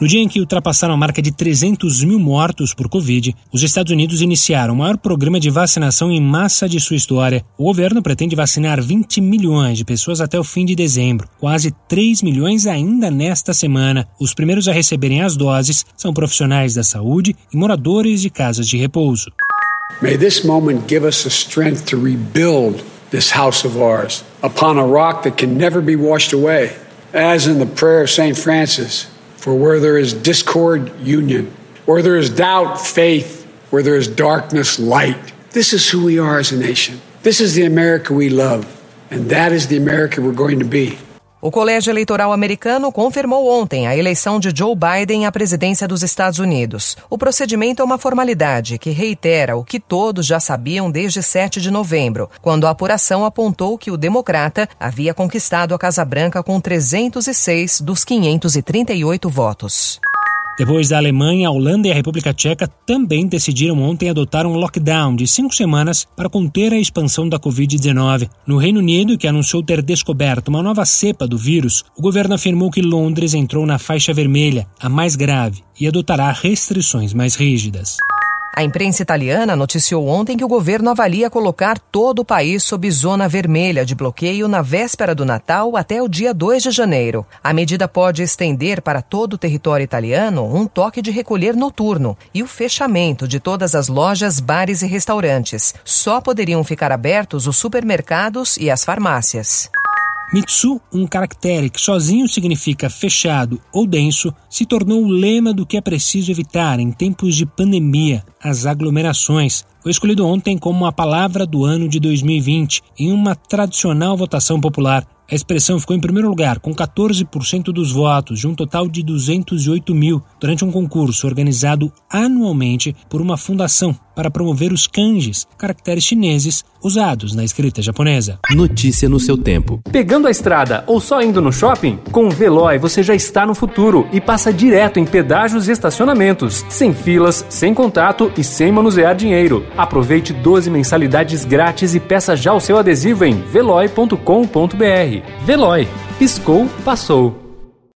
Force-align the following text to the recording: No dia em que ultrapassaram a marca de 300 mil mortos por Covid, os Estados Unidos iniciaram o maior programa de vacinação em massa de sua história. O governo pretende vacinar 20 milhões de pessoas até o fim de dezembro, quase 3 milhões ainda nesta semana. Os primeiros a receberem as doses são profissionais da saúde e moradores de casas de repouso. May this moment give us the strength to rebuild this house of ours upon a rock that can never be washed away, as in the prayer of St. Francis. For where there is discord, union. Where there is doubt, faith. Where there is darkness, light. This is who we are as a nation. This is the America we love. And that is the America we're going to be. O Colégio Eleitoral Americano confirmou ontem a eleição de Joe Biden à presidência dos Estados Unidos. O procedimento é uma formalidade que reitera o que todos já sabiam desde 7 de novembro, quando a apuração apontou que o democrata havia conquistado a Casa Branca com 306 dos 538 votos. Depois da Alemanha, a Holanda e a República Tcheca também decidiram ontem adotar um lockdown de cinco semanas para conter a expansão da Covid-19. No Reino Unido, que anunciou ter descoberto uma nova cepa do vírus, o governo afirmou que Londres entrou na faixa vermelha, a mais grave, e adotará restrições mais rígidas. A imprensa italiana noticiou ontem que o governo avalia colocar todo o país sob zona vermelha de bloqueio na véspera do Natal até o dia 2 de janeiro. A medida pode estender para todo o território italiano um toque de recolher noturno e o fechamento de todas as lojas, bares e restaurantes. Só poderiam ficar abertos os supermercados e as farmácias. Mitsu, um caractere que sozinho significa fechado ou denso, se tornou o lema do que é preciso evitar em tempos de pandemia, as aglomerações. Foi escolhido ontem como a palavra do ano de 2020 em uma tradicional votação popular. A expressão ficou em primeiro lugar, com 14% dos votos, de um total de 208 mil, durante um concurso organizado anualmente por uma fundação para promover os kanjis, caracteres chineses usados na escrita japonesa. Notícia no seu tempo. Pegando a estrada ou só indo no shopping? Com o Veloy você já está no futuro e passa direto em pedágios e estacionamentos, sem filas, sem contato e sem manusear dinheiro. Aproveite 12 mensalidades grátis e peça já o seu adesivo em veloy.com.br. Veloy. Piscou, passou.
No 0.00 0.06
dia 0.06 0.22
em 0.22 0.28
que 0.28 0.38
ultrapassaram 0.38 0.94
a 0.94 0.96
marca 0.96 1.20
de 1.20 1.32
300 1.32 2.04
mil 2.04 2.20
mortos 2.20 2.72
por 2.72 2.88
Covid, 2.88 3.34
os 3.52 3.64
Estados 3.64 3.90
Unidos 3.90 4.22
iniciaram 4.22 4.74
o 4.74 4.76
maior 4.76 4.96
programa 4.96 5.40
de 5.40 5.50
vacinação 5.50 6.12
em 6.12 6.20
massa 6.20 6.68
de 6.68 6.78
sua 6.78 6.94
história. 6.94 7.44
O 7.58 7.64
governo 7.64 8.00
pretende 8.00 8.36
vacinar 8.36 8.80
20 8.80 9.20
milhões 9.20 9.76
de 9.76 9.84
pessoas 9.84 10.20
até 10.20 10.38
o 10.38 10.44
fim 10.44 10.64
de 10.64 10.76
dezembro, 10.76 11.28
quase 11.40 11.74
3 11.88 12.22
milhões 12.22 12.64
ainda 12.64 13.10
nesta 13.10 13.52
semana. 13.52 14.06
Os 14.20 14.32
primeiros 14.32 14.68
a 14.68 14.72
receberem 14.72 15.22
as 15.22 15.36
doses 15.36 15.84
são 15.96 16.14
profissionais 16.14 16.74
da 16.74 16.84
saúde 16.84 17.34
e 17.52 17.56
moradores 17.56 18.22
de 18.22 18.30
casas 18.30 18.68
de 18.68 18.76
repouso. 18.76 19.32
May 20.00 20.16
this 20.16 20.44
moment 20.44 20.82
give 20.88 21.04
us 21.04 21.24
the 21.24 21.28
strength 21.28 21.86
to 21.86 21.96
rebuild 22.00 22.84
this 23.10 23.32
house 23.32 23.66
of 23.66 23.76
ours 23.76 24.22
upon 24.44 24.78
a 24.78 24.86
rock 24.86 25.24
that 25.24 25.44
can 25.44 25.58
never 25.58 25.82
be 25.82 25.96
washed 25.96 26.32
away, 26.32 26.70
as 27.12 27.48
in 27.48 27.58
the 27.58 27.66
prayer 27.66 28.04
of 28.04 28.10
St. 28.12 28.38
Francis. 28.38 29.17
For 29.48 29.54
where 29.54 29.80
there 29.80 29.96
is 29.96 30.12
discord, 30.12 31.00
union. 31.00 31.46
Where 31.86 32.02
there 32.02 32.18
is 32.18 32.28
doubt, 32.28 32.78
faith. 32.78 33.46
Where 33.70 33.82
there 33.82 33.96
is 33.96 34.06
darkness, 34.06 34.78
light. 34.78 35.32
This 35.52 35.72
is 35.72 35.88
who 35.88 36.04
we 36.04 36.18
are 36.18 36.38
as 36.38 36.52
a 36.52 36.58
nation. 36.58 37.00
This 37.22 37.40
is 37.40 37.54
the 37.54 37.64
America 37.64 38.12
we 38.12 38.28
love. 38.28 38.66
And 39.10 39.30
that 39.30 39.52
is 39.52 39.68
the 39.68 39.78
America 39.78 40.20
we're 40.20 40.32
going 40.32 40.58
to 40.58 40.66
be. 40.66 40.98
O 41.40 41.52
Colégio 41.52 41.92
Eleitoral 41.92 42.32
Americano 42.32 42.90
confirmou 42.90 43.48
ontem 43.48 43.86
a 43.86 43.96
eleição 43.96 44.40
de 44.40 44.52
Joe 44.52 44.74
Biden 44.74 45.24
à 45.24 45.30
presidência 45.30 45.86
dos 45.86 46.02
Estados 46.02 46.40
Unidos. 46.40 46.96
O 47.08 47.16
procedimento 47.16 47.80
é 47.80 47.84
uma 47.84 47.96
formalidade 47.96 48.76
que 48.76 48.90
reitera 48.90 49.56
o 49.56 49.62
que 49.62 49.78
todos 49.78 50.26
já 50.26 50.40
sabiam 50.40 50.90
desde 50.90 51.22
7 51.22 51.60
de 51.60 51.70
novembro, 51.70 52.28
quando 52.42 52.66
a 52.66 52.70
apuração 52.70 53.24
apontou 53.24 53.78
que 53.78 53.88
o 53.88 53.96
democrata 53.96 54.68
havia 54.80 55.14
conquistado 55.14 55.76
a 55.76 55.78
Casa 55.78 56.04
Branca 56.04 56.42
com 56.42 56.60
306 56.60 57.82
dos 57.82 58.04
538 58.04 59.30
votos. 59.30 60.00
Depois 60.58 60.88
da 60.88 60.96
Alemanha, 60.96 61.46
a 61.46 61.52
Holanda 61.52 61.86
e 61.86 61.92
a 61.92 61.94
República 61.94 62.34
Tcheca 62.34 62.66
também 62.84 63.28
decidiram 63.28 63.80
ontem 63.80 64.10
adotar 64.10 64.44
um 64.44 64.56
lockdown 64.56 65.14
de 65.14 65.24
cinco 65.24 65.54
semanas 65.54 66.04
para 66.16 66.28
conter 66.28 66.72
a 66.72 66.78
expansão 66.78 67.28
da 67.28 67.38
Covid-19. 67.38 68.28
No 68.44 68.56
Reino 68.56 68.80
Unido, 68.80 69.16
que 69.16 69.28
anunciou 69.28 69.62
ter 69.62 69.80
descoberto 69.80 70.48
uma 70.48 70.60
nova 70.60 70.84
cepa 70.84 71.28
do 71.28 71.38
vírus, 71.38 71.84
o 71.96 72.02
governo 72.02 72.34
afirmou 72.34 72.72
que 72.72 72.82
Londres 72.82 73.34
entrou 73.34 73.64
na 73.64 73.78
faixa 73.78 74.12
vermelha, 74.12 74.66
a 74.80 74.88
mais 74.88 75.14
grave, 75.14 75.62
e 75.80 75.86
adotará 75.86 76.32
restrições 76.32 77.14
mais 77.14 77.36
rígidas. 77.36 77.96
A 78.58 78.64
imprensa 78.64 79.04
italiana 79.04 79.54
noticiou 79.54 80.08
ontem 80.08 80.36
que 80.36 80.44
o 80.44 80.48
governo 80.48 80.90
avalia 80.90 81.30
colocar 81.30 81.78
todo 81.78 82.18
o 82.18 82.24
país 82.24 82.64
sob 82.64 82.90
zona 82.90 83.28
vermelha 83.28 83.86
de 83.86 83.94
bloqueio 83.94 84.48
na 84.48 84.62
véspera 84.62 85.14
do 85.14 85.24
Natal 85.24 85.76
até 85.76 86.02
o 86.02 86.08
dia 86.08 86.34
2 86.34 86.64
de 86.64 86.72
janeiro. 86.72 87.24
A 87.40 87.52
medida 87.52 87.86
pode 87.86 88.20
estender 88.20 88.82
para 88.82 89.00
todo 89.00 89.34
o 89.34 89.38
território 89.38 89.84
italiano 89.84 90.44
um 90.44 90.66
toque 90.66 91.00
de 91.00 91.12
recolher 91.12 91.54
noturno 91.54 92.18
e 92.34 92.42
o 92.42 92.48
fechamento 92.48 93.28
de 93.28 93.38
todas 93.38 93.76
as 93.76 93.86
lojas, 93.86 94.40
bares 94.40 94.82
e 94.82 94.88
restaurantes. 94.88 95.72
Só 95.84 96.20
poderiam 96.20 96.64
ficar 96.64 96.90
abertos 96.90 97.46
os 97.46 97.56
supermercados 97.56 98.56
e 98.56 98.72
as 98.72 98.84
farmácias. 98.84 99.70
Mitsu, 100.30 100.78
um 100.92 101.06
caractere 101.06 101.70
que 101.70 101.80
sozinho 101.80 102.28
significa 102.28 102.90
fechado 102.90 103.58
ou 103.72 103.86
denso, 103.86 104.34
se 104.50 104.66
tornou 104.66 105.02
o 105.02 105.08
lema 105.08 105.54
do 105.54 105.64
que 105.64 105.78
é 105.78 105.80
preciso 105.80 106.30
evitar 106.30 106.78
em 106.78 106.92
tempos 106.92 107.34
de 107.34 107.46
pandemia, 107.46 108.22
as 108.42 108.66
aglomerações. 108.66 109.64
Foi 109.82 109.90
escolhido 109.90 110.26
ontem 110.26 110.58
como 110.58 110.84
a 110.84 110.92
palavra 110.92 111.46
do 111.46 111.64
ano 111.64 111.88
de 111.88 111.98
2020 111.98 112.82
em 112.98 113.10
uma 113.10 113.34
tradicional 113.34 114.18
votação 114.18 114.60
popular. 114.60 115.06
A 115.30 115.34
expressão 115.34 115.78
ficou 115.78 115.94
em 115.94 116.00
primeiro 116.00 116.26
lugar, 116.26 116.58
com 116.58 116.74
14% 116.74 117.64
dos 117.64 117.92
votos, 117.92 118.40
de 118.40 118.46
um 118.46 118.54
total 118.54 118.88
de 118.88 119.02
208 119.02 119.94
mil, 119.94 120.22
durante 120.40 120.64
um 120.64 120.72
concurso 120.72 121.26
organizado 121.26 121.92
anualmente 122.08 122.96
por 123.10 123.20
uma 123.20 123.36
fundação 123.36 123.94
para 124.18 124.30
promover 124.30 124.72
os 124.72 124.86
kanjis, 124.86 125.46
caracteres 125.56 126.02
chineses 126.02 126.64
usados 126.82 127.34
na 127.34 127.44
escrita 127.44 127.80
japonesa. 127.80 128.40
Notícia 128.50 129.08
no 129.08 129.20
seu 129.20 129.36
tempo. 129.36 129.80
Pegando 129.92 130.26
a 130.26 130.30
estrada 130.30 130.82
ou 130.86 130.98
só 130.98 131.22
indo 131.22 131.40
no 131.40 131.52
shopping? 131.52 131.98
Com 132.10 132.26
o 132.26 132.30
Veloy 132.30 132.78
você 132.78 133.02
já 133.02 133.14
está 133.14 133.46
no 133.46 133.54
futuro 133.54 134.08
e 134.12 134.20
passa 134.20 134.52
direto 134.52 134.98
em 134.98 135.04
pedágios 135.04 135.68
e 135.68 135.72
estacionamentos, 135.72 136.64
sem 136.68 136.92
filas, 136.92 137.44
sem 137.48 137.72
contato 137.72 138.32
e 138.36 138.42
sem 138.42 138.72
manusear 138.72 139.14
dinheiro. 139.14 139.64
Aproveite 139.76 140.32
12 140.32 140.68
mensalidades 140.68 141.44
grátis 141.44 141.94
e 141.94 142.00
peça 142.00 142.34
já 142.34 142.52
o 142.52 142.60
seu 142.60 142.76
adesivo 142.76 143.24
em 143.24 143.40
veloy.com.br. 143.40 145.17
Veloy. 145.44 145.86
Piscou, 146.18 146.68
passou. 146.84 147.47